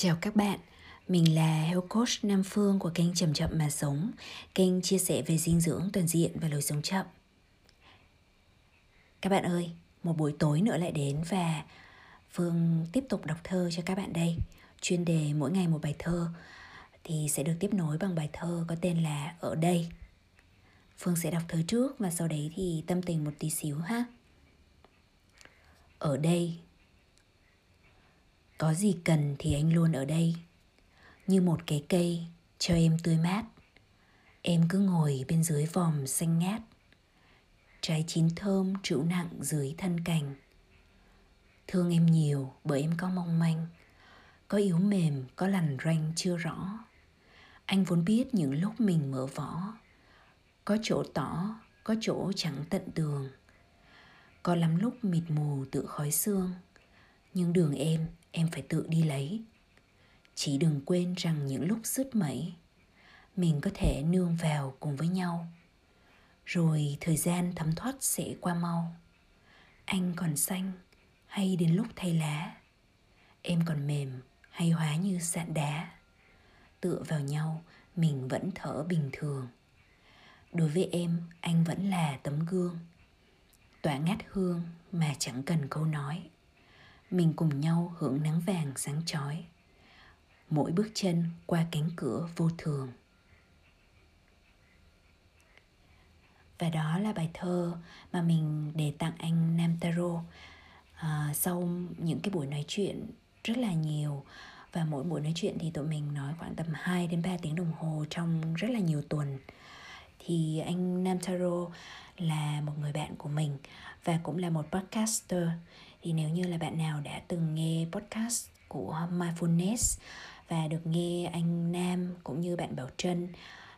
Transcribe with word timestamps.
Chào 0.00 0.16
các 0.20 0.36
bạn, 0.36 0.58
mình 1.08 1.34
là 1.34 1.62
Health 1.62 1.88
Coach 1.88 2.08
Nam 2.22 2.42
Phương 2.42 2.78
của 2.78 2.90
kênh 2.94 3.14
Chậm 3.14 3.34
Chậm 3.34 3.50
Mà 3.52 3.70
Sống, 3.70 4.10
kênh 4.54 4.82
chia 4.82 4.98
sẻ 4.98 5.22
về 5.22 5.38
dinh 5.38 5.60
dưỡng 5.60 5.90
toàn 5.92 6.06
diện 6.06 6.32
và 6.40 6.48
lối 6.48 6.62
sống 6.62 6.82
chậm. 6.82 7.06
Các 9.20 9.30
bạn 9.30 9.44
ơi, 9.44 9.70
một 10.02 10.16
buổi 10.16 10.34
tối 10.38 10.60
nữa 10.60 10.76
lại 10.76 10.92
đến 10.92 11.22
và 11.28 11.64
Phương 12.30 12.86
tiếp 12.92 13.04
tục 13.08 13.26
đọc 13.26 13.38
thơ 13.44 13.70
cho 13.72 13.82
các 13.86 13.94
bạn 13.94 14.12
đây. 14.12 14.36
Chuyên 14.80 15.04
đề 15.04 15.32
mỗi 15.32 15.50
ngày 15.50 15.68
một 15.68 15.78
bài 15.82 15.94
thơ 15.98 16.28
thì 17.04 17.28
sẽ 17.30 17.42
được 17.42 17.54
tiếp 17.60 17.74
nối 17.74 17.98
bằng 17.98 18.14
bài 18.14 18.30
thơ 18.32 18.64
có 18.68 18.76
tên 18.80 19.02
là 19.02 19.34
Ở 19.40 19.54
đây. 19.54 19.88
Phương 20.98 21.16
sẽ 21.16 21.30
đọc 21.30 21.42
thơ 21.48 21.62
trước 21.66 21.98
và 21.98 22.10
sau 22.10 22.28
đấy 22.28 22.52
thì 22.54 22.84
tâm 22.86 23.02
tình 23.02 23.24
một 23.24 23.32
tí 23.38 23.50
xíu 23.50 23.78
ha. 23.78 24.04
Ở 25.98 26.16
đây 26.16 26.58
có 28.58 28.74
gì 28.74 28.96
cần 29.04 29.36
thì 29.38 29.54
anh 29.54 29.72
luôn 29.72 29.92
ở 29.92 30.04
đây. 30.04 30.34
Như 31.26 31.40
một 31.40 31.60
cái 31.66 31.84
cây, 31.88 32.26
cho 32.58 32.74
em 32.74 32.96
tươi 33.02 33.18
mát. 33.18 33.44
Em 34.42 34.66
cứ 34.68 34.78
ngồi 34.78 35.24
bên 35.28 35.44
dưới 35.44 35.66
vòm 35.66 36.06
xanh 36.06 36.38
ngát. 36.38 36.60
Trái 37.80 38.04
chín 38.06 38.28
thơm 38.36 38.74
trụ 38.82 39.02
nặng 39.02 39.28
dưới 39.40 39.74
thân 39.78 40.04
cành. 40.04 40.34
Thương 41.66 41.90
em 41.90 42.06
nhiều 42.06 42.52
bởi 42.64 42.80
em 42.80 42.92
có 42.98 43.08
mong 43.08 43.38
manh. 43.38 43.66
Có 44.48 44.58
yếu 44.58 44.78
mềm, 44.78 45.24
có 45.36 45.46
lằn 45.46 45.76
ranh 45.84 46.12
chưa 46.16 46.36
rõ. 46.36 46.78
Anh 47.64 47.84
vốn 47.84 48.04
biết 48.04 48.34
những 48.34 48.60
lúc 48.60 48.80
mình 48.80 49.10
mở 49.10 49.26
vỏ. 49.26 49.74
Có 50.64 50.76
chỗ 50.82 51.02
tỏ, 51.14 51.60
có 51.84 51.94
chỗ 52.00 52.32
chẳng 52.36 52.64
tận 52.70 52.82
tường. 52.94 53.28
Có 54.42 54.54
lắm 54.54 54.76
lúc 54.76 55.04
mịt 55.04 55.24
mù 55.28 55.64
tự 55.70 55.86
khói 55.86 56.10
xương. 56.10 56.52
Nhưng 57.34 57.52
đường 57.52 57.74
em 57.74 58.06
em 58.32 58.48
phải 58.52 58.62
tự 58.62 58.86
đi 58.88 59.02
lấy. 59.02 59.42
Chỉ 60.34 60.58
đừng 60.58 60.80
quên 60.86 61.14
rằng 61.14 61.46
những 61.46 61.64
lúc 61.64 61.78
sứt 61.84 62.14
mẩy, 62.14 62.54
mình 63.36 63.60
có 63.60 63.70
thể 63.74 64.02
nương 64.02 64.36
vào 64.36 64.74
cùng 64.80 64.96
với 64.96 65.08
nhau. 65.08 65.46
Rồi 66.44 66.96
thời 67.00 67.16
gian 67.16 67.52
thấm 67.56 67.74
thoát 67.74 67.96
sẽ 68.00 68.34
qua 68.40 68.54
mau. 68.54 68.96
Anh 69.84 70.12
còn 70.16 70.36
xanh 70.36 70.72
hay 71.26 71.56
đến 71.56 71.74
lúc 71.74 71.86
thay 71.96 72.14
lá. 72.14 72.54
Em 73.42 73.60
còn 73.66 73.86
mềm 73.86 74.20
hay 74.50 74.70
hóa 74.70 74.96
như 74.96 75.18
sạn 75.18 75.54
đá. 75.54 75.90
Tựa 76.80 77.02
vào 77.08 77.20
nhau, 77.20 77.62
mình 77.96 78.28
vẫn 78.28 78.50
thở 78.54 78.82
bình 78.82 79.10
thường. 79.12 79.48
Đối 80.52 80.68
với 80.68 80.88
em, 80.92 81.22
anh 81.40 81.64
vẫn 81.64 81.90
là 81.90 82.18
tấm 82.22 82.46
gương. 82.46 82.78
Tỏa 83.82 83.98
ngát 83.98 84.18
hương 84.28 84.62
mà 84.92 85.14
chẳng 85.18 85.42
cần 85.42 85.66
câu 85.70 85.84
nói 85.84 86.30
mình 87.10 87.32
cùng 87.36 87.60
nhau 87.60 87.94
hưởng 87.98 88.22
nắng 88.22 88.40
vàng 88.40 88.72
sáng 88.76 89.02
chói. 89.06 89.44
Mỗi 90.50 90.72
bước 90.72 90.88
chân 90.94 91.24
qua 91.46 91.66
cánh 91.70 91.90
cửa 91.96 92.28
vô 92.36 92.50
thường. 92.58 92.88
Và 96.58 96.68
đó 96.70 96.98
là 96.98 97.12
bài 97.12 97.30
thơ 97.34 97.76
mà 98.12 98.22
mình 98.22 98.72
để 98.74 98.92
tặng 98.98 99.12
anh 99.18 99.56
Nam 99.56 99.76
Taro. 99.80 100.22
À, 100.94 101.30
sau 101.34 101.68
những 101.98 102.20
cái 102.20 102.30
buổi 102.30 102.46
nói 102.46 102.64
chuyện 102.68 103.10
rất 103.44 103.58
là 103.58 103.72
nhiều 103.72 104.24
và 104.72 104.84
mỗi 104.84 105.04
buổi 105.04 105.20
nói 105.20 105.32
chuyện 105.34 105.56
thì 105.60 105.70
tụi 105.70 105.86
mình 105.86 106.14
nói 106.14 106.34
khoảng 106.38 106.54
tầm 106.54 106.66
2 106.72 107.06
đến 107.06 107.22
3 107.22 107.30
tiếng 107.42 107.56
đồng 107.56 107.72
hồ 107.72 108.04
trong 108.10 108.54
rất 108.54 108.70
là 108.70 108.78
nhiều 108.78 109.02
tuần. 109.08 109.38
Thì 110.18 110.58
anh 110.58 111.04
Nam 111.04 111.18
Taro 111.18 111.66
là 112.16 112.60
một 112.60 112.72
người 112.80 112.92
bạn 112.92 113.16
của 113.16 113.28
mình 113.28 113.58
và 114.04 114.18
cũng 114.22 114.38
là 114.38 114.50
một 114.50 114.66
podcaster 114.70 115.48
thì 116.02 116.12
nếu 116.12 116.28
như 116.28 116.42
là 116.42 116.58
bạn 116.58 116.78
nào 116.78 117.00
đã 117.00 117.20
từng 117.28 117.54
nghe 117.54 117.86
podcast 117.92 118.48
của 118.68 119.08
mindfulness 119.12 119.98
và 120.48 120.68
được 120.68 120.86
nghe 120.86 121.30
anh 121.32 121.72
Nam 121.72 122.14
cũng 122.24 122.40
như 122.40 122.56
bạn 122.56 122.76
Bảo 122.76 122.88
Trân, 122.96 123.28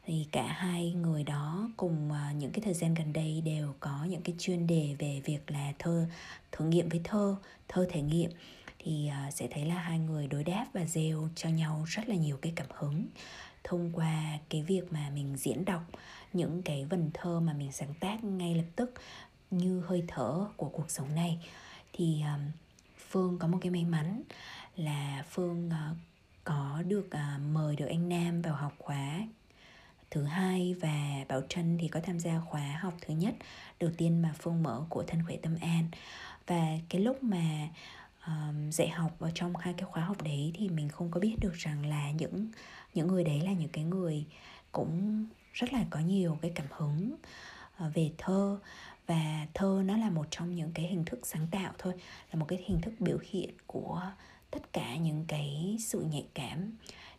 thì 0.06 0.26
cả 0.32 0.46
hai 0.46 0.92
người 0.92 1.24
đó 1.24 1.70
cùng 1.76 2.12
à, 2.12 2.32
những 2.32 2.50
cái 2.50 2.60
thời 2.64 2.74
gian 2.74 2.94
gần 2.94 3.12
đây 3.12 3.42
đều 3.44 3.74
có 3.80 4.04
những 4.08 4.22
cái 4.22 4.34
chuyên 4.38 4.66
đề 4.66 4.96
về 4.98 5.22
việc 5.24 5.50
là 5.50 5.72
thơ, 5.78 6.06
thử 6.52 6.64
nghiệm 6.64 6.88
với 6.88 7.00
thơ 7.04 7.36
thơ 7.68 7.86
thể 7.90 8.02
nghiệm. 8.02 8.30
Thì 8.78 9.08
à, 9.08 9.30
sẽ 9.30 9.48
thấy 9.50 9.64
là 9.64 9.74
hai 9.74 9.98
người 9.98 10.26
đối 10.26 10.44
đáp 10.44 10.66
và 10.72 10.84
gieo 10.84 11.28
cho 11.34 11.48
nhau 11.48 11.84
rất 11.86 12.08
là 12.08 12.14
nhiều 12.14 12.38
cái 12.42 12.52
cảm 12.56 12.66
hứng 12.74 13.06
thông 13.64 13.90
qua 13.92 14.38
cái 14.48 14.62
việc 14.62 14.92
mà 14.92 15.10
mình 15.14 15.36
diễn 15.36 15.64
đọc 15.64 15.82
những 16.32 16.62
cái 16.62 16.84
vần 16.84 17.10
thơ 17.14 17.40
mà 17.40 17.52
mình 17.52 17.72
sáng 17.72 17.94
tác 18.00 18.24
ngay 18.24 18.54
lập 18.54 18.64
tức 18.76 18.94
như 19.50 19.80
hơi 19.80 20.04
thở 20.08 20.46
của 20.56 20.68
cuộc 20.68 20.90
sống 20.90 21.14
này 21.14 21.38
thì 22.00 22.22
phương 23.08 23.38
có 23.38 23.48
một 23.48 23.58
cái 23.60 23.70
may 23.70 23.84
mắn 23.84 24.22
là 24.76 25.24
phương 25.30 25.70
ờ, 25.70 25.94
có 26.44 26.82
được 26.86 27.10
ờ, 27.10 27.38
mời 27.52 27.76
được 27.76 27.86
anh 27.86 28.08
nam 28.08 28.42
vào 28.42 28.54
học 28.54 28.72
khóa 28.78 29.20
thứ 30.10 30.24
hai 30.24 30.74
và 30.80 31.24
bảo 31.28 31.42
trân 31.48 31.78
thì 31.80 31.88
có 31.88 32.00
tham 32.00 32.20
gia 32.20 32.40
khóa 32.40 32.78
học 32.80 32.94
thứ 33.00 33.14
nhất 33.14 33.34
đầu 33.80 33.90
tiên 33.96 34.22
mà 34.22 34.34
phương 34.38 34.62
mở 34.62 34.84
của 34.88 35.04
thân 35.06 35.22
khỏe 35.26 35.36
tâm 35.36 35.56
an. 35.60 35.84
Và 36.46 36.66
cái 36.88 37.02
lúc 37.02 37.22
mà 37.22 37.68
um, 38.26 38.70
dạy 38.70 38.88
học 38.88 39.12
ở 39.18 39.30
trong 39.34 39.56
hai 39.56 39.74
cái 39.74 39.88
khóa 39.90 40.04
học 40.04 40.22
đấy 40.22 40.52
thì 40.54 40.68
mình 40.68 40.88
không 40.88 41.10
có 41.10 41.20
biết 41.20 41.36
được 41.40 41.54
rằng 41.54 41.86
là 41.86 42.10
những 42.10 42.48
những 42.94 43.08
người 43.08 43.24
đấy 43.24 43.40
là 43.40 43.52
những 43.52 43.68
cái 43.72 43.84
người 43.84 44.24
cũng 44.72 45.26
rất 45.52 45.72
là 45.72 45.84
có 45.90 46.00
nhiều 46.00 46.38
cái 46.42 46.52
cảm 46.54 46.66
hứng 46.70 47.14
ờ, 47.76 47.90
về 47.94 48.10
thơ 48.18 48.58
và 49.10 49.46
thơ 49.54 49.82
nó 49.84 49.96
là 49.96 50.10
một 50.10 50.26
trong 50.30 50.54
những 50.54 50.72
cái 50.72 50.86
hình 50.86 51.04
thức 51.04 51.20
sáng 51.22 51.46
tạo 51.50 51.72
thôi, 51.78 51.94
là 52.32 52.40
một 52.40 52.46
cái 52.48 52.64
hình 52.66 52.80
thức 52.80 52.94
biểu 52.98 53.18
hiện 53.30 53.50
của 53.66 54.02
tất 54.50 54.72
cả 54.72 54.96
những 54.96 55.24
cái 55.28 55.76
sự 55.80 56.00
nhạy 56.00 56.26
cảm, 56.34 56.72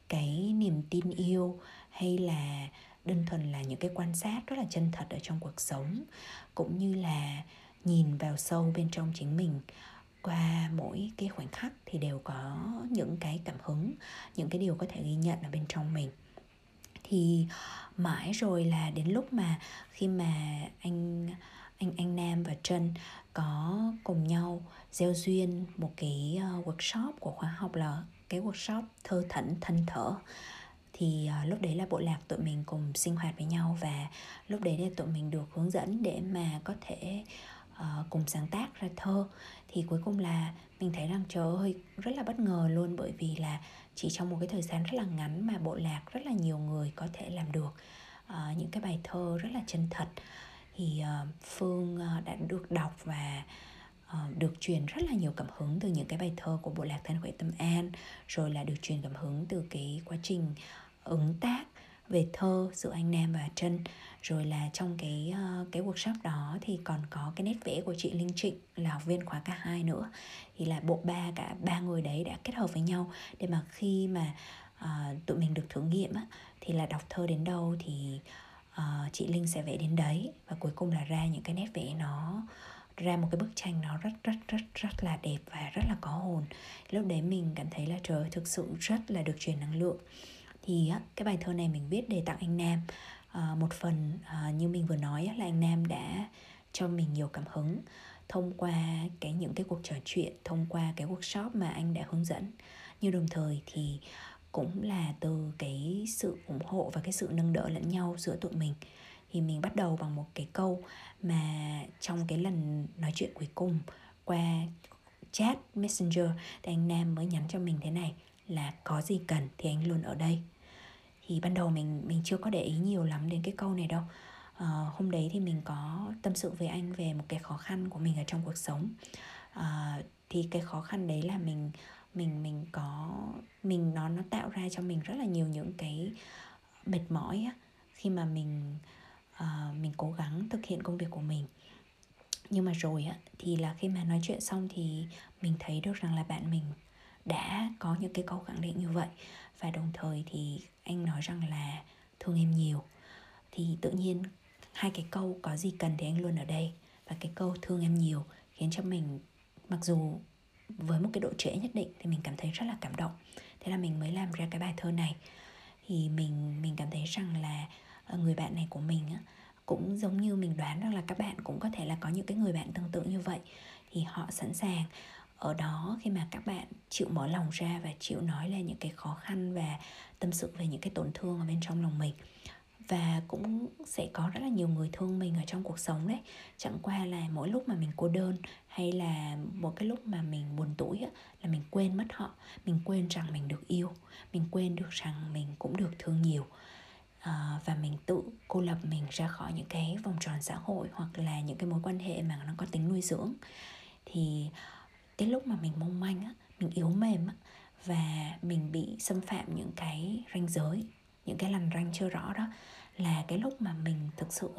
cái 0.08 0.54
niềm 0.56 0.84
tin 0.90 1.10
yêu, 1.10 1.60
hay 1.90 2.18
là 2.18 2.68
đơn 3.06 3.26
thuần 3.30 3.52
là 3.52 3.62
những 3.62 3.80
cái 3.80 3.92
quan 3.94 4.16
sát 4.16 4.42
rất 4.48 4.56
là 4.60 4.66
chân 4.70 4.90
thật 4.92 5.06
ở 5.10 5.18
trong 5.22 5.40
cuộc 5.40 5.62
sống, 5.62 6.04
cũng 6.56 6.78
như 6.78 6.94
là 6.94 7.44
nhìn 7.84 8.18
vào 8.18 8.38
sâu 8.38 8.72
bên 8.76 8.90
trong 8.92 9.12
chính 9.16 9.38
mình. 9.38 9.60
Qua 10.22 10.70
mỗi 10.76 11.12
cái 11.18 11.30
khoảnh 11.30 11.48
khắc 11.48 11.74
thì 11.86 12.00
đều 12.00 12.22
có 12.24 12.58
những 12.90 13.18
cái 13.20 13.42
cảm 13.46 13.58
hứng, 13.64 13.94
những 14.36 14.50
cái 14.50 14.62
điều 14.62 14.76
có 14.76 14.86
thể 14.90 15.04
ghi 15.04 15.16
nhận 15.16 15.42
ở 15.42 15.50
bên 15.50 15.66
trong 15.70 15.94
mình. 15.94 16.10
Thì 17.04 17.48
mãi 17.98 18.32
rồi 18.32 18.66
là 18.66 18.92
đến 18.92 19.08
lúc 19.08 19.34
mà 19.34 19.60
khi 19.92 20.08
mà 20.08 20.62
anh 20.82 21.30
anh 21.82 21.92
anh 21.98 22.16
Nam 22.16 22.44
và 22.44 22.54
Trân 22.64 22.94
có 23.34 23.80
cùng 24.04 24.28
nhau 24.28 24.62
gieo 24.92 25.14
duyên 25.14 25.66
một 25.78 25.92
cái 25.98 26.40
ờ, 26.42 26.62
workshop 26.72 27.12
của 27.20 27.32
khóa 27.32 27.50
học 27.58 27.76
là 27.76 28.04
cái 28.30 28.42
workshop 28.42 28.84
thơ 29.04 29.24
thẩn 29.30 29.56
thân 29.62 29.84
thở. 29.88 30.16
Thì 30.94 31.30
uh, 31.44 31.50
lúc 31.50 31.62
đấy 31.62 31.76
là 31.76 31.86
bộ 31.90 32.00
lạc 32.00 32.20
tụi 32.28 32.40
mình 32.40 32.64
cùng 32.66 32.94
sinh 32.96 33.16
hoạt 33.16 33.38
với 33.38 33.46
nhau 33.46 33.78
và 33.82 34.08
lúc 34.48 34.62
đấy 34.62 34.78
là 34.78 34.90
tụi 34.96 35.08
mình 35.08 35.32
được 35.32 35.50
hướng 35.54 35.70
dẫn 35.70 36.04
để 36.04 36.22
mà 36.32 36.60
có 36.64 36.74
thể 36.82 37.24
uh, 37.74 38.10
cùng 38.10 38.24
sáng 38.28 38.48
tác 38.48 38.82
ra 38.82 38.88
thơ. 38.96 39.28
Thì 39.68 39.86
cuối 39.90 40.02
cùng 40.06 40.20
là 40.20 40.54
mình 40.80 40.92
thấy 40.94 41.08
rằng 41.08 41.24
trời 41.30 41.56
ơi 41.58 41.76
rất 41.98 42.16
là 42.16 42.24
bất 42.24 42.40
ngờ 42.40 42.68
luôn 42.72 42.96
bởi 42.96 43.14
vì 43.18 43.36
là 43.36 43.60
chỉ 43.96 44.10
trong 44.10 44.30
một 44.30 44.38
cái 44.40 44.48
thời 44.48 44.62
gian 44.62 44.84
rất 44.84 44.94
là 44.94 45.04
ngắn 45.04 45.48
mà 45.48 45.58
bộ 45.58 45.76
lạc 45.76 46.02
rất 46.12 46.26
là 46.26 46.32
nhiều 46.32 46.58
người 46.58 46.92
có 46.96 47.08
thể 47.14 47.30
làm 47.30 47.52
được 47.52 47.74
uh, 48.28 48.58
những 48.58 48.72
cái 48.72 48.82
bài 48.82 49.00
thơ 49.04 49.38
rất 49.42 49.50
là 49.54 49.62
chân 49.68 49.88
thật 49.90 50.08
thì 50.76 51.00
ờ, 51.00 51.28
phương 51.44 51.98
ờ, 51.98 52.22
đã 52.26 52.36
được 52.48 52.72
đọc 52.72 53.00
và 53.04 53.44
ờ, 54.08 54.20
được 54.38 54.54
truyền 54.60 54.86
rất 54.86 55.04
là 55.04 55.14
nhiều 55.14 55.34
cảm 55.38 55.48
hứng 55.58 55.80
từ 55.80 55.90
những 55.90 56.06
cái 56.06 56.20
bài 56.20 56.34
thơ 56.38 56.58
của 56.62 56.72
bộ 56.72 56.84
lạc 56.84 57.00
thân 57.04 57.18
huệ 57.18 57.32
tâm 57.38 57.52
an 57.58 57.92
rồi 58.28 58.50
là 58.52 58.64
được 58.64 58.76
truyền 58.82 59.02
cảm 59.02 59.16
hứng 59.16 59.46
từ 59.50 59.66
cái 59.70 60.02
quá 60.06 60.18
trình 60.24 60.54
ứng 61.04 61.34
tác 61.40 61.66
về 62.10 62.28
thơ 62.34 62.70
giữa 62.74 62.92
anh 62.92 63.12
Nam 63.12 63.34
và 63.34 63.50
Trân. 63.56 63.80
Rồi 64.22 64.46
là 64.46 64.70
trong 64.74 64.98
cái 64.98 65.36
cái 65.72 65.82
workshop 65.82 66.14
đó 66.24 66.58
thì 66.62 66.80
còn 66.84 67.00
có 67.10 67.34
cái 67.36 67.44
nét 67.44 67.56
vẽ 67.64 67.82
của 67.82 67.96
chị 67.98 68.12
Linh 68.12 68.32
Trịnh 68.36 68.60
là 68.76 68.90
học 68.90 69.06
viên 69.06 69.26
khóa 69.26 69.42
cả 69.46 69.58
hai 69.60 69.84
nữa. 69.84 70.12
Thì 70.58 70.66
là 70.66 70.80
bộ 70.80 71.00
ba 71.04 71.32
cả 71.36 71.56
ba 71.60 71.80
người 71.80 72.02
đấy 72.02 72.24
đã 72.24 72.38
kết 72.44 72.56
hợp 72.56 72.74
với 72.74 72.82
nhau 72.82 73.12
để 73.40 73.48
mà 73.48 73.62
khi 73.70 74.08
mà 74.08 74.34
uh, 74.82 75.26
tụi 75.26 75.38
mình 75.38 75.54
được 75.54 75.66
thử 75.70 75.82
nghiệm 75.82 76.14
á, 76.14 76.26
thì 76.62 76.74
là 76.74 76.86
đọc 76.86 77.02
thơ 77.10 77.28
đến 77.28 77.44
đâu 77.44 77.76
thì 77.80 78.20
uh, 78.20 78.51
chị 79.12 79.28
Linh 79.28 79.48
sẽ 79.48 79.62
vẽ 79.62 79.78
đến 79.78 79.96
đấy. 79.96 80.34
Và 80.48 80.56
cuối 80.60 80.72
cùng 80.76 80.92
là 80.92 81.04
ra 81.04 81.26
những 81.26 81.44
cái 81.44 81.56
nét 81.56 81.68
vẽ 81.74 81.94
nó 82.00 82.44
ra 82.98 83.18
một 83.18 83.28
cái 83.32 83.40
bức 83.40 83.50
tranh 83.56 83.82
nó 83.82 83.98
rất 83.98 84.12
rất 84.24 84.36
rất 84.48 84.62
rất 84.76 85.04
là 85.04 85.18
đẹp 85.22 85.38
và 85.52 85.72
rất 85.74 85.82
là 85.88 85.98
có 86.02 86.12
hồn. 86.12 86.44
Lúc 86.90 87.06
đấy 87.08 87.22
mình 87.22 87.52
cảm 87.56 87.70
thấy 87.72 87.88
là 87.88 88.00
trời 88.04 88.30
thực 88.32 88.48
sự 88.48 88.68
rất 88.80 89.00
là 89.08 89.22
được 89.22 89.36
truyền 89.40 89.60
năng 89.60 89.76
lượng. 89.76 89.98
Thì 90.62 90.92
cái 91.16 91.26
bài 91.26 91.38
thơ 91.42 91.54
này 91.54 91.68
mình 91.70 91.90
viết 91.90 92.10
để 92.10 92.24
tặng 92.26 92.38
anh 92.40 92.58
Nam. 92.58 92.82
À, 93.32 93.56
một 93.60 93.74
phần 93.74 94.20
à, 94.26 94.52
như 94.52 94.68
mình 94.68 94.86
vừa 94.88 94.96
nói 94.96 95.32
là 95.38 95.46
anh 95.46 95.60
Nam 95.60 95.88
đã 95.88 96.30
cho 96.72 96.88
mình 96.88 97.14
nhiều 97.14 97.28
cảm 97.28 97.44
hứng 97.48 97.82
thông 98.30 98.54
qua 98.58 98.74
cái 99.20 99.34
những 99.34 99.54
cái 99.54 99.66
cuộc 99.70 99.80
trò 99.84 99.96
chuyện 100.06 100.34
thông 100.44 100.66
qua 100.70 100.94
cái 100.96 101.08
workshop 101.08 101.50
mà 101.54 101.70
anh 101.70 101.94
đã 101.94 102.06
hướng 102.10 102.26
dẫn. 102.26 102.52
Nhưng 103.02 103.12
đồng 103.12 103.28
thời 103.28 103.62
thì 103.66 104.00
cũng 104.52 104.84
là 104.84 105.14
từ 105.20 105.52
cái 105.58 106.06
sự 106.08 106.38
ủng 106.48 106.66
hộ 106.66 106.92
và 106.94 107.02
cái 107.02 107.14
sự 107.14 107.30
nâng 107.32 107.54
đỡ 107.54 107.70
lẫn 107.70 107.90
nhau 107.90 108.16
giữa 108.18 108.36
tụi 108.36 108.52
mình. 108.52 108.74
Thì 109.32 109.42
mình 109.42 109.62
bắt 109.62 109.76
đầu 109.76 109.98
bằng 110.02 110.16
một 110.16 110.26
cái 110.34 110.48
câu 110.54 110.84
mà 111.22 111.42
trong 112.00 112.26
cái 112.28 112.38
lần 112.38 112.88
nói 112.98 113.12
chuyện 113.16 113.32
cuối 113.34 113.48
cùng 113.56 113.80
qua 114.26 114.44
chat 115.32 115.58
messenger 115.76 116.30
thì 116.64 116.74
anh 116.74 116.88
nam 116.88 117.16
mới 117.16 117.26
nhắn 117.26 117.44
cho 117.50 117.60
mình 117.60 117.78
thế 117.82 117.92
này 117.92 118.14
là 118.48 118.74
có 118.84 119.02
gì 119.02 119.22
cần 119.28 119.50
thì 119.58 119.70
anh 119.70 119.88
luôn 119.88 120.02
ở 120.02 120.16
đây. 120.16 120.40
Thì 121.28 121.40
ban 121.40 121.54
đầu 121.54 121.70
mình 121.70 122.02
mình 122.08 122.22
chưa 122.24 122.38
có 122.38 122.50
để 122.50 122.62
ý 122.62 122.78
nhiều 122.78 123.04
lắm 123.04 123.30
đến 123.30 123.42
cái 123.44 123.54
câu 123.58 123.74
này 123.74 123.88
đâu. 123.88 124.02
À, 124.56 124.68
hôm 124.94 125.12
đấy 125.12 125.30
thì 125.34 125.40
mình 125.40 125.62
có 125.66 126.12
tâm 126.22 126.36
sự 126.36 126.50
với 126.50 126.68
anh 126.68 126.94
về 126.94 127.14
một 127.14 127.24
cái 127.28 127.40
khó 127.40 127.58
khăn 127.58 127.90
của 127.90 128.00
mình 128.00 128.18
ở 128.18 128.24
trong 128.28 128.42
cuộc 128.46 128.58
sống. 128.58 128.90
À, 129.52 130.02
thì 130.30 130.48
cái 130.52 130.62
khó 130.62 130.82
khăn 130.82 131.08
đấy 131.08 131.22
là 131.22 131.38
mình 131.38 131.72
mình 132.14 132.44
mình 132.44 132.66
có 132.72 133.18
mình 133.64 133.94
nó 133.94 134.10
nó 134.10 134.24
tạo 134.30 134.50
ra 134.50 134.70
cho 134.72 134.82
mình 134.82 135.00
rất 135.00 135.16
là 135.16 135.26
nhiều 135.26 135.48
những 135.48 135.74
cái 135.74 136.12
mệt 136.86 137.02
mỏi 137.10 137.44
á, 137.46 137.56
khi 137.94 138.10
mà 138.10 138.26
mình 138.26 138.76
uh, 139.36 139.76
mình 139.80 139.92
cố 139.98 140.12
gắng 140.12 140.50
thực 140.50 140.66
hiện 140.66 140.84
công 140.84 140.98
việc 140.98 141.08
của 141.10 141.22
mình. 141.22 141.48
Nhưng 142.50 142.66
mà 142.66 142.72
rồi 142.72 143.06
á 143.06 143.16
thì 143.40 143.56
là 143.56 143.76
khi 143.80 143.90
mà 143.90 144.04
nói 144.04 144.20
chuyện 144.24 144.42
xong 144.42 144.68
thì 144.74 145.06
mình 145.42 145.54
thấy 145.60 145.82
được 145.82 145.94
rằng 145.94 146.16
là 146.16 146.24
bạn 146.24 146.52
mình 146.52 146.64
đã 147.26 147.70
có 147.80 147.96
những 148.00 148.14
cái 148.14 148.26
câu 148.28 148.40
khẳng 148.40 148.62
định 148.62 148.80
như 148.80 148.90
vậy. 148.90 149.08
Và 149.60 149.72
đồng 149.72 149.92
thời 149.94 150.24
thì 150.32 150.62
anh 150.84 151.06
nói 151.06 151.22
rằng 151.22 151.50
là 151.50 151.84
thương 152.20 152.40
em 152.40 152.52
nhiều. 152.52 152.84
Thì 153.52 153.78
tự 153.82 153.92
nhiên 153.92 154.24
hai 154.74 154.92
cái 154.92 155.06
câu 155.12 155.40
có 155.42 155.58
gì 155.58 155.72
cần 155.80 155.92
thì 155.98 156.08
anh 156.08 156.22
luôn 156.22 156.36
ở 156.36 156.46
đây. 156.46 156.74
Và 157.08 157.16
cái 157.20 157.32
câu 157.36 157.56
thương 157.62 157.82
em 157.82 157.96
nhiều 157.96 158.26
khiến 158.52 158.70
cho 158.72 158.84
mình 158.84 159.20
mặc 159.70 159.80
dù 159.86 160.20
với 160.78 161.00
một 161.00 161.10
cái 161.14 161.22
độ 161.22 161.30
trễ 161.38 161.56
nhất 161.56 161.72
định 161.74 161.90
thì 162.00 162.10
mình 162.10 162.20
cảm 162.24 162.34
thấy 162.38 162.52
rất 162.52 162.66
là 162.66 162.78
cảm 162.82 162.96
động. 162.96 163.12
Thế 163.60 163.72
là 163.72 163.78
mình 163.78 164.00
mới 164.00 164.12
làm 164.12 164.32
ra 164.32 164.48
cái 164.52 164.60
bài 164.60 164.74
thơ 164.78 164.92
này. 164.92 165.16
Thì 165.88 166.10
mình 166.10 166.62
mình 166.62 166.76
cảm 166.76 166.92
thấy 166.92 167.04
rằng 167.06 167.42
là 167.42 167.66
ờ, 168.06 168.18
người 168.18 168.36
bạn 168.36 168.56
này 168.56 168.68
của 168.70 168.80
mình 168.80 169.04
á, 169.14 169.20
cũng 169.66 169.98
giống 169.98 170.22
như 170.22 170.36
mình 170.36 170.58
đoán 170.58 170.80
rằng 170.80 170.94
là 170.94 171.02
các 171.08 171.18
bạn 171.18 171.36
cũng 171.44 171.60
có 171.60 171.70
thể 171.74 171.86
là 171.86 171.98
có 172.00 172.10
những 172.10 172.26
cái 172.26 172.38
người 172.38 172.54
bạn 172.54 172.72
tương 172.74 172.90
tự 172.92 173.02
như 173.02 173.20
vậy. 173.20 173.40
Thì 173.92 174.02
họ 174.02 174.28
sẵn 174.32 174.54
sàng 174.54 174.84
ở 175.38 175.54
đó 175.54 175.98
khi 176.02 176.10
mà 176.10 176.28
các 176.32 176.46
bạn 176.46 176.66
chịu 176.90 177.08
mở 177.12 177.28
lòng 177.28 177.50
ra 177.52 177.80
và 177.84 177.90
chịu 178.00 178.22
nói 178.22 178.50
lên 178.50 178.68
những 178.68 178.78
cái 178.78 178.92
khó 178.96 179.18
khăn 179.22 179.54
và 179.54 179.80
tâm 180.20 180.32
sự 180.32 180.52
về 180.58 180.68
những 180.68 180.82
cái 180.82 180.92
tổn 180.96 181.12
thương 181.14 181.40
ở 181.40 181.46
bên 181.46 181.58
trong 181.62 181.82
lòng 181.82 182.00
mình 182.00 182.14
và 182.88 183.22
cũng 183.28 183.68
sẽ 183.86 184.10
có 184.14 184.30
rất 184.34 184.40
là 184.40 184.48
nhiều 184.48 184.68
người 184.68 184.90
thương 184.94 185.20
mình 185.20 185.36
ở 185.36 185.44
trong 185.48 185.64
cuộc 185.64 185.80
sống 185.80 186.08
đấy. 186.08 186.20
Chẳng 186.58 186.78
qua 186.82 187.06
là 187.06 187.28
mỗi 187.32 187.50
lúc 187.50 187.68
mà 187.68 187.76
mình 187.76 187.92
cô 187.96 188.08
đơn 188.08 188.38
hay 188.68 188.92
là 188.92 189.38
một 189.54 189.74
cái 189.76 189.90
lúc 189.90 190.08
mà 190.08 190.22
mình 190.22 190.56
buồn 190.56 190.76
tủi 190.78 191.00
á, 191.00 191.10
là 191.42 191.50
mình 191.50 191.64
quên 191.70 191.98
mất 191.98 192.06
họ. 192.14 192.36
Mình 192.66 192.80
quên 192.86 193.08
rằng 193.08 193.28
mình 193.34 193.48
được 193.48 193.68
yêu. 193.68 193.94
Mình 194.34 194.46
quên 194.52 194.76
được 194.76 194.90
rằng 194.90 195.34
mình 195.34 195.48
cũng 195.60 195.78
được 195.78 195.92
thương 196.00 196.22
nhiều. 196.22 196.46
À, 197.20 197.60
và 197.66 197.76
mình 197.76 197.94
tự 198.06 198.22
cô 198.48 198.62
lập 198.62 198.78
mình 198.84 199.04
ra 199.10 199.28
khỏi 199.28 199.54
những 199.54 199.66
cái 199.70 199.98
vòng 200.04 200.16
tròn 200.20 200.42
xã 200.42 200.56
hội 200.56 200.88
hoặc 200.94 201.10
là 201.16 201.42
những 201.42 201.58
cái 201.58 201.70
mối 201.70 201.80
quan 201.84 202.00
hệ 202.00 202.22
mà 202.22 202.44
nó 202.48 202.54
có 202.58 202.66
tính 202.72 202.90
nuôi 202.90 203.02
dưỡng. 203.02 203.34
Thì 204.06 204.48
cái 205.18 205.28
lúc 205.28 205.48
mà 205.48 205.56
mình 205.62 205.74
mong 205.78 206.00
manh 206.00 206.24
á 206.24 206.34
mình 206.60 206.70
yếu 206.70 206.90
mềm 206.90 207.28
á 207.28 207.34
và 207.86 208.32
mình 208.42 208.72
bị 208.72 208.96
xâm 209.00 209.22
phạm 209.22 209.56
những 209.56 209.72
cái 209.76 210.24
ranh 210.34 210.48
giới 210.48 210.86
những 211.26 211.38
cái 211.38 211.52
lằn 211.52 211.70
ranh 211.74 211.90
chưa 211.94 212.10
rõ 212.10 212.34
đó 212.38 212.48
là 212.98 213.24
cái 213.28 213.38
lúc 213.38 213.62
mà 213.62 213.74
mình 213.74 214.10
thực 214.18 214.34
sự 214.34 214.50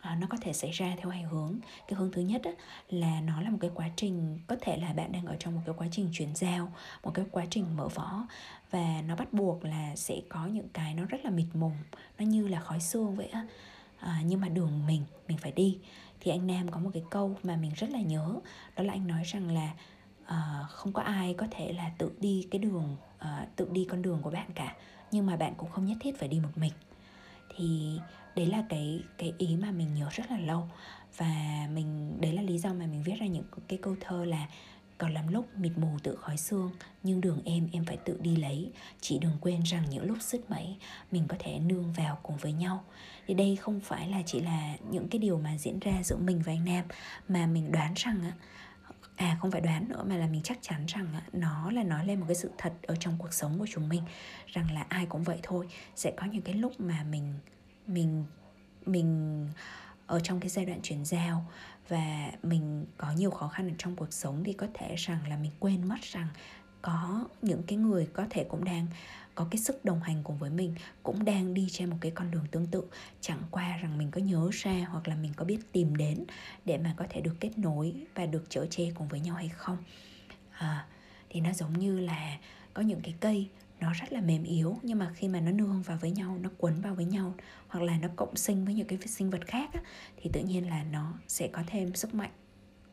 à, 0.00 0.16
nó 0.20 0.26
có 0.30 0.36
thể 0.40 0.52
xảy 0.52 0.70
ra 0.70 0.94
theo 0.96 1.08
hai 1.08 1.22
hướng. 1.22 1.58
Cái 1.88 1.98
hướng 1.98 2.12
thứ 2.12 2.22
nhất 2.22 2.42
á, 2.44 2.50
là 2.88 3.20
nó 3.20 3.40
là 3.40 3.50
một 3.50 3.58
cái 3.60 3.70
quá 3.74 3.88
trình 3.96 4.38
có 4.46 4.56
thể 4.60 4.76
là 4.76 4.92
bạn 4.92 5.12
đang 5.12 5.26
ở 5.26 5.36
trong 5.38 5.54
một 5.54 5.60
cái 5.66 5.74
quá 5.78 5.86
trình 5.90 6.08
chuyển 6.12 6.34
giao 6.34 6.72
một 7.02 7.10
cái 7.14 7.24
quá 7.30 7.44
trình 7.50 7.76
mở 7.76 7.88
võ 7.88 8.26
và 8.70 9.02
nó 9.06 9.16
bắt 9.16 9.32
buộc 9.32 9.64
là 9.64 9.96
sẽ 9.96 10.20
có 10.28 10.46
những 10.46 10.68
cái 10.72 10.94
nó 10.94 11.04
rất 11.04 11.24
là 11.24 11.30
mịt 11.30 11.46
mùng 11.54 11.76
nó 12.18 12.24
như 12.24 12.48
là 12.48 12.60
khói 12.60 12.80
xương 12.80 13.16
vậy 13.16 13.26
á. 13.26 13.46
À, 13.98 14.22
nhưng 14.24 14.40
mà 14.40 14.48
đường 14.48 14.86
mình 14.86 15.02
mình 15.28 15.38
phải 15.38 15.52
đi. 15.52 15.78
Thì 16.20 16.30
anh 16.30 16.46
nam 16.46 16.70
có 16.70 16.80
một 16.80 16.90
cái 16.94 17.02
câu 17.10 17.36
mà 17.42 17.56
mình 17.56 17.72
rất 17.76 17.90
là 17.90 18.00
nhớ 18.00 18.34
đó 18.76 18.84
là 18.84 18.92
anh 18.92 19.06
nói 19.06 19.22
rằng 19.24 19.50
là 19.50 19.70
à, 20.26 20.66
không 20.70 20.92
có 20.92 21.02
ai 21.02 21.34
có 21.34 21.46
thể 21.50 21.72
là 21.72 21.90
tự 21.98 22.12
đi 22.20 22.48
cái 22.50 22.58
đường 22.58 22.96
à, 23.18 23.46
tự 23.56 23.68
đi 23.72 23.86
con 23.90 24.02
đường 24.02 24.22
của 24.22 24.30
bạn 24.30 24.50
cả 24.54 24.74
nhưng 25.14 25.26
mà 25.26 25.36
bạn 25.36 25.54
cũng 25.56 25.70
không 25.70 25.86
nhất 25.86 25.96
thiết 26.00 26.18
phải 26.18 26.28
đi 26.28 26.40
một 26.40 26.48
mình. 26.56 26.72
Thì 27.56 27.98
đấy 28.36 28.46
là 28.46 28.64
cái 28.68 29.02
cái 29.18 29.32
ý 29.38 29.56
mà 29.56 29.70
mình 29.70 29.94
nhớ 29.94 30.08
rất 30.12 30.30
là 30.30 30.38
lâu. 30.38 30.68
Và 31.16 31.66
mình, 31.74 32.20
đấy 32.20 32.32
là 32.32 32.42
lý 32.42 32.58
do 32.58 32.72
mà 32.72 32.86
mình 32.86 33.02
viết 33.02 33.14
ra 33.20 33.26
những 33.26 33.44
cái 33.68 33.78
câu 33.82 33.96
thơ 34.00 34.24
là 34.24 34.48
còn 34.98 35.14
lắm 35.14 35.28
lúc 35.28 35.46
mịt 35.56 35.72
mù 35.76 35.88
tự 36.02 36.16
khói 36.16 36.36
xương, 36.36 36.70
nhưng 37.02 37.20
đường 37.20 37.40
em 37.44 37.68
em 37.72 37.84
phải 37.84 37.96
tự 37.96 38.18
đi 38.22 38.36
lấy. 38.36 38.70
Chỉ 39.00 39.18
đừng 39.18 39.38
quên 39.40 39.62
rằng 39.62 39.84
những 39.90 40.04
lúc 40.04 40.18
sứt 40.20 40.50
mẩy 40.50 40.76
mình 41.12 41.24
có 41.28 41.36
thể 41.38 41.58
nương 41.58 41.92
vào 41.92 42.18
cùng 42.22 42.36
với 42.36 42.52
nhau. 42.52 42.84
Thì 43.26 43.34
đây 43.34 43.56
không 43.56 43.80
phải 43.80 44.08
là 44.08 44.22
chỉ 44.26 44.40
là 44.40 44.76
những 44.90 45.08
cái 45.08 45.18
điều 45.18 45.38
mà 45.38 45.58
diễn 45.58 45.78
ra 45.78 46.02
giữa 46.02 46.16
mình 46.16 46.42
và 46.46 46.52
anh 46.52 46.64
nam, 46.64 46.84
mà 47.28 47.46
mình 47.46 47.72
đoán 47.72 47.92
rằng 47.96 48.22
á 48.22 48.32
à 49.16 49.38
không 49.40 49.50
phải 49.50 49.60
đoán 49.60 49.88
nữa, 49.88 50.04
mà 50.08 50.16
là 50.16 50.26
mình 50.26 50.42
chắc 50.44 50.58
chắn 50.62 50.86
rằng 50.86 51.06
à, 51.14 51.22
nó 51.32 51.70
là 51.70 51.82
nói 51.82 52.06
lên 52.06 52.20
một 52.20 52.26
cái 52.28 52.36
sự 52.36 52.50
thật 52.58 52.72
ở 52.82 52.96
trong 53.00 53.16
cuộc 53.18 53.32
sống 53.32 53.58
của 53.58 53.66
chúng 53.70 53.88
mình, 53.88 54.02
rằng 54.46 54.72
là 54.72 54.86
ai 54.88 55.06
cũng 55.06 55.22
vậy 55.22 55.38
thôi. 55.42 55.68
Sẽ 55.96 56.12
có 56.16 56.26
những 56.26 56.42
cái 56.42 56.54
lúc 56.54 56.80
mà 56.80 57.04
mình 57.10 57.34
mình 57.86 58.24
mình 58.86 59.48
ở 60.06 60.20
trong 60.20 60.40
cái 60.40 60.48
giai 60.48 60.66
đoạn 60.66 60.80
chuyển 60.82 61.04
giao 61.04 61.50
và 61.88 62.30
mình 62.42 62.86
có 62.96 63.12
nhiều 63.12 63.30
khó 63.30 63.48
khăn 63.48 63.68
ở 63.68 63.74
trong 63.78 63.96
cuộc 63.96 64.12
sống 64.12 64.44
thì 64.44 64.52
có 64.52 64.66
thể 64.74 64.94
rằng 64.96 65.28
là 65.28 65.36
mình 65.36 65.52
quên 65.60 65.88
mất 65.88 66.02
rằng 66.02 66.28
có 66.84 67.24
những 67.42 67.62
cái 67.62 67.78
người 67.78 68.08
có 68.12 68.26
thể 68.30 68.44
cũng 68.44 68.64
đang 68.64 68.86
có 69.34 69.46
cái 69.50 69.58
sức 69.58 69.84
đồng 69.84 70.00
hành 70.00 70.22
cùng 70.24 70.38
với 70.38 70.50
mình 70.50 70.74
cũng 71.02 71.24
đang 71.24 71.54
đi 71.54 71.68
trên 71.70 71.90
một 71.90 71.96
cái 72.00 72.10
con 72.10 72.30
đường 72.30 72.46
tương 72.50 72.66
tự. 72.66 72.82
Chẳng 73.20 73.42
qua 73.50 73.76
rằng 73.76 73.98
mình 73.98 74.10
có 74.10 74.20
nhớ 74.20 74.50
ra 74.52 74.86
hoặc 74.90 75.08
là 75.08 75.16
mình 75.16 75.32
có 75.36 75.44
biết 75.44 75.72
tìm 75.72 75.96
đến 75.96 76.24
để 76.64 76.78
mà 76.78 76.94
có 76.96 77.04
thể 77.10 77.20
được 77.20 77.34
kết 77.40 77.58
nối 77.58 77.94
và 78.14 78.26
được 78.26 78.44
chở 78.48 78.66
che 78.70 78.84
cùng 78.94 79.08
với 79.08 79.20
nhau 79.20 79.34
hay 79.34 79.48
không. 79.48 79.76
À, 80.50 80.86
thì 81.28 81.40
nó 81.40 81.52
giống 81.52 81.78
như 81.78 81.98
là 81.98 82.38
có 82.74 82.82
những 82.82 83.00
cái 83.00 83.14
cây 83.20 83.48
nó 83.80 83.92
rất 83.92 84.12
là 84.12 84.20
mềm 84.20 84.42
yếu 84.42 84.78
nhưng 84.82 84.98
mà 84.98 85.12
khi 85.14 85.28
mà 85.28 85.40
nó 85.40 85.50
nương 85.50 85.82
vào 85.82 85.98
với 86.00 86.10
nhau 86.10 86.38
nó 86.42 86.50
quấn 86.58 86.80
vào 86.80 86.94
với 86.94 87.04
nhau 87.04 87.34
hoặc 87.68 87.82
là 87.82 87.98
nó 87.98 88.08
cộng 88.16 88.36
sinh 88.36 88.64
với 88.64 88.74
những 88.74 88.86
cái 88.86 88.98
sinh 89.06 89.30
vật 89.30 89.46
khác 89.46 89.70
á, 89.72 89.80
thì 90.16 90.30
tự 90.32 90.40
nhiên 90.40 90.68
là 90.68 90.84
nó 90.84 91.12
sẽ 91.28 91.48
có 91.48 91.62
thêm 91.66 91.94
sức 91.94 92.14
mạnh 92.14 92.30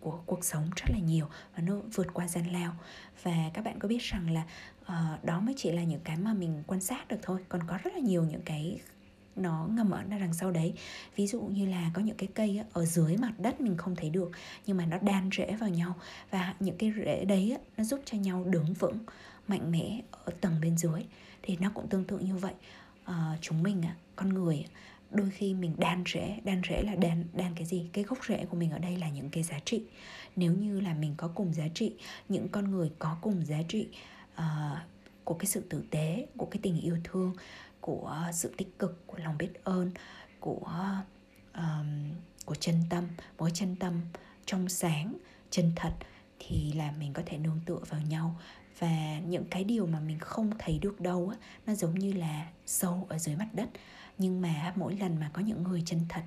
của 0.02 0.20
cuộc 0.26 0.46
sống 0.46 0.70
rất 0.76 0.92
là 0.92 1.00
nhiều 1.00 1.28
và 1.56 1.64
nó 1.64 1.76
vượt 1.96 2.08
qua 2.14 2.28
gian 2.28 2.46
lao. 2.46 2.76
Và 3.24 3.50
các 3.54 3.66
bạn 3.66 3.80
có 3.80 3.88
biết 3.88 4.02
rằng 4.02 4.30
là 4.30 4.44
uh, 4.82 5.24
đó 5.24 5.40
mới 5.40 5.56
chỉ 5.58 5.72
là 5.72 5.84
những 5.84 6.02
cái 6.04 6.18
mà 6.18 6.34
mình 6.34 6.64
quan 6.68 6.82
sát 6.82 7.08
được 7.08 7.18
thôi 7.22 7.40
còn 7.50 7.62
có 7.68 7.78
rất 7.84 7.94
là 7.94 8.00
nhiều 8.00 8.24
những 8.24 8.42
cái 8.42 8.80
nó 9.36 9.68
ngầm 9.72 9.92
ở 9.92 10.04
đằng 10.04 10.34
sau 10.34 10.52
đấy. 10.52 10.74
Ví 11.16 11.28
dụ 11.28 11.42
như 11.42 11.66
là 11.66 11.92
có 11.94 12.02
những 12.02 12.18
cái 12.18 12.30
cây 12.36 12.62
ở 12.74 12.86
dưới 12.86 13.18
mặt 13.18 13.34
đất 13.38 13.62
mình 13.62 13.78
không 13.78 13.96
thấy 13.96 14.10
được 14.10 14.32
nhưng 14.66 14.78
mà 14.78 14.86
nó 14.86 14.98
đan 15.02 15.30
rễ 15.38 15.56
vào 15.60 15.70
nhau. 15.70 15.96
Và 16.30 16.56
những 16.60 16.78
cái 16.78 16.94
rễ 16.98 17.26
đấy 17.26 17.58
nó 17.78 17.84
giúp 17.84 18.00
cho 18.06 18.18
nhau 18.18 18.44
đứng 18.44 18.74
vững 18.74 18.98
mạnh 19.48 19.72
mẽ 19.72 20.02
ở 20.12 20.34
tầng 20.42 20.62
bên 20.62 20.78
dưới. 20.78 21.06
Thì 21.42 21.58
nó 21.62 21.72
cũng 21.74 21.88
tương 21.88 22.04
tự 22.04 22.20
như 22.20 22.36
vậy. 22.36 22.54
À, 23.06 23.38
chúng 23.42 23.64
mình 23.64 23.84
con 24.16 24.30
người 24.30 24.66
đôi 25.12 25.30
khi 25.30 25.54
mình 25.54 25.74
đan 25.78 26.04
rễ 26.14 26.40
đan 26.44 26.62
rễ 26.70 26.82
là 26.82 26.96
đan 26.96 27.24
đan 27.34 27.56
cái 27.56 27.66
gì? 27.66 27.90
Cái 27.94 28.04
gốc 28.04 28.20
rễ 28.28 28.46
của 28.46 28.58
mình 28.58 28.72
ở 28.72 28.80
đây 28.80 28.98
là 28.98 29.10
những 29.10 29.30
cái 29.30 29.44
giá 29.44 29.60
trị. 29.66 29.84
Nếu 30.36 30.54
như 30.54 30.80
là 30.80 30.94
mình 30.94 31.14
có 31.18 31.28
cùng 31.36 31.54
giá 31.54 31.68
trị 31.74 31.96
những 32.30 32.50
con 32.50 32.72
người 32.72 32.92
có 33.00 33.18
cùng 33.22 33.46
giá 33.46 33.62
trị 33.68 33.88
uh, 34.38 34.78
của 35.24 35.34
cái 35.34 35.46
sự 35.46 35.62
tử 35.70 35.84
tế 35.90 36.28
của 36.38 36.46
cái 36.46 36.60
tình 36.64 36.82
yêu 36.82 36.98
thương 37.04 37.34
của 37.82 38.18
sự 38.34 38.54
tích 38.58 38.80
cực 38.80 39.08
của 39.08 39.18
lòng 39.18 39.38
biết 39.38 39.64
ơn 39.64 39.92
của 40.40 40.70
um, 41.54 42.12
của 42.46 42.56
chân 42.56 42.76
tâm 42.90 43.08
mỗi 43.38 43.52
chân 43.54 43.76
tâm 43.76 44.02
trong 44.46 44.70
sáng 44.70 45.14
chân 45.50 45.72
thật 45.76 45.94
thì 46.40 46.74
là 46.74 46.92
mình 46.92 47.14
có 47.14 47.24
thể 47.26 47.38
nương 47.38 47.60
tựa 47.66 47.80
vào 47.90 48.02
nhau 48.02 48.36
và 48.82 49.20
những 49.20 49.46
cái 49.50 49.64
điều 49.64 49.86
mà 49.86 50.00
mình 50.00 50.20
không 50.20 50.52
thấy 50.60 50.80
được 50.80 51.02
đâu 51.02 51.30
á 51.30 51.38
nó 51.68 51.74
giống 51.74 52.00
như 52.00 52.14
là 52.14 52.48
sâu 52.66 53.06
ở 53.10 53.18
dưới 53.18 53.36
mặt 53.36 53.48
đất. 53.54 53.70
Nhưng 54.18 54.42
mà 54.42 54.74
mỗi 54.76 54.98
lần 54.98 55.20
mà 55.20 55.30
có 55.34 55.42
những 55.42 55.64
người 55.64 55.84
chân 55.86 56.00
thật 56.10 56.24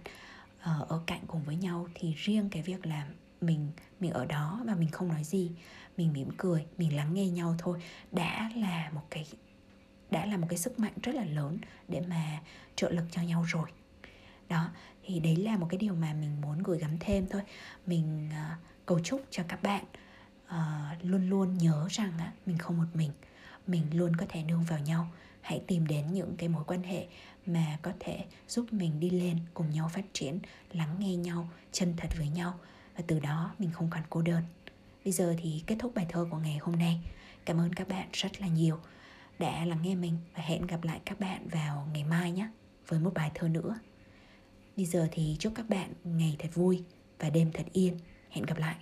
ờ, 0.61 0.87
ở 0.88 1.00
cạnh 1.06 1.20
cùng 1.26 1.42
với 1.42 1.56
nhau 1.56 1.88
thì 1.94 2.14
riêng 2.16 2.49
cái 2.50 2.62
việc 2.62 2.87
là 2.87 3.06
mình 3.40 3.68
mình 4.00 4.11
ở 4.11 4.25
đó 4.25 4.62
và 4.66 4.75
mình 4.75 4.90
không 4.90 5.08
nói 5.08 5.25
gì 5.25 5.50
mình 5.96 6.12
mỉm 6.12 6.28
cười 6.37 6.66
mình 6.78 6.96
lắng 6.96 7.14
nghe 7.14 7.28
nhau 7.28 7.54
thôi 7.58 7.82
đã 8.12 8.50
là 8.56 8.90
một 8.94 9.02
cái 9.11 9.26
đã 10.11 10.26
là 10.26 10.37
một 10.37 10.46
cái 10.50 10.58
sức 10.58 10.80
mạnh 10.80 10.92
rất 11.02 11.14
là 11.14 11.25
lớn 11.25 11.58
để 11.88 12.00
mà 12.08 12.40
trợ 12.76 12.90
lực 12.90 13.04
cho 13.11 13.23
nhau 13.23 13.42
rồi. 13.42 13.70
Đó 14.49 14.70
thì 15.04 15.20
đấy 15.20 15.37
là 15.37 15.56
một 15.56 15.66
cái 15.70 15.78
điều 15.78 15.94
mà 15.94 16.14
mình 16.14 16.40
muốn 16.40 16.62
gửi 16.62 16.78
gắm 16.78 16.96
thêm 17.00 17.26
thôi. 17.30 17.42
Mình 17.87 18.28
uh, 18.30 18.58
cầu 18.87 19.00
chúc 19.04 19.23
cho 19.30 19.42
các 19.49 19.62
bạn 19.62 19.84
uh, 20.48 21.04
luôn 21.04 21.30
luôn 21.30 21.58
nhớ 21.58 21.86
rằng 21.90 22.12
uh, 22.16 22.48
mình 22.48 22.58
không 22.58 22.78
một 22.78 22.88
mình. 22.94 23.10
Mình 23.66 23.82
luôn 23.92 24.16
có 24.16 24.26
thể 24.28 24.42
nương 24.42 24.62
vào 24.62 24.78
nhau. 24.78 25.08
Hãy 25.40 25.62
tìm 25.66 25.86
đến 25.86 26.12
những 26.12 26.36
cái 26.36 26.48
mối 26.48 26.64
quan 26.66 26.82
hệ 26.82 27.06
mà 27.46 27.78
có 27.82 27.92
thể 28.00 28.24
giúp 28.48 28.72
mình 28.72 29.00
đi 29.00 29.10
lên 29.10 29.38
cùng 29.54 29.70
nhau 29.70 29.88
phát 29.88 30.04
triển 30.12 30.38
lắng 30.72 30.96
nghe 30.98 31.16
nhau 31.16 31.48
chân 31.72 31.94
thật 31.96 32.08
với 32.18 32.28
nhau. 32.28 32.58
Và 32.96 33.04
từ 33.06 33.20
đó 33.20 33.54
mình 33.58 33.70
không 33.72 33.90
còn 33.90 34.02
cô 34.10 34.22
đơn. 34.22 34.42
Bây 35.04 35.12
giờ 35.12 35.34
thì 35.38 35.62
kết 35.66 35.76
thúc 35.78 35.94
bài 35.94 36.06
thơ 36.08 36.26
của 36.30 36.38
ngày 36.38 36.58
hôm 36.58 36.76
nay. 36.76 37.00
Cảm 37.44 37.60
ơn 37.60 37.72
các 37.72 37.88
bạn 37.88 38.08
rất 38.12 38.40
là 38.40 38.46
nhiều 38.46 38.78
đã 39.38 39.64
lắng 39.64 39.82
nghe 39.82 39.94
mình 39.94 40.18
và 40.34 40.42
hẹn 40.42 40.66
gặp 40.66 40.84
lại 40.84 41.00
các 41.04 41.20
bạn 41.20 41.48
vào 41.48 41.88
ngày 41.92 42.04
mai 42.04 42.32
nhé 42.32 42.48
với 42.88 43.00
một 43.00 43.14
bài 43.14 43.30
thơ 43.34 43.48
nữa. 43.48 43.78
Bây 44.76 44.86
giờ 44.86 45.08
thì 45.12 45.36
chúc 45.38 45.52
các 45.56 45.68
bạn 45.68 45.92
ngày 46.04 46.36
thật 46.38 46.48
vui 46.54 46.84
và 47.18 47.30
đêm 47.30 47.50
thật 47.52 47.66
yên. 47.72 47.98
Hẹn 48.30 48.44
gặp 48.44 48.58
lại. 48.58 48.76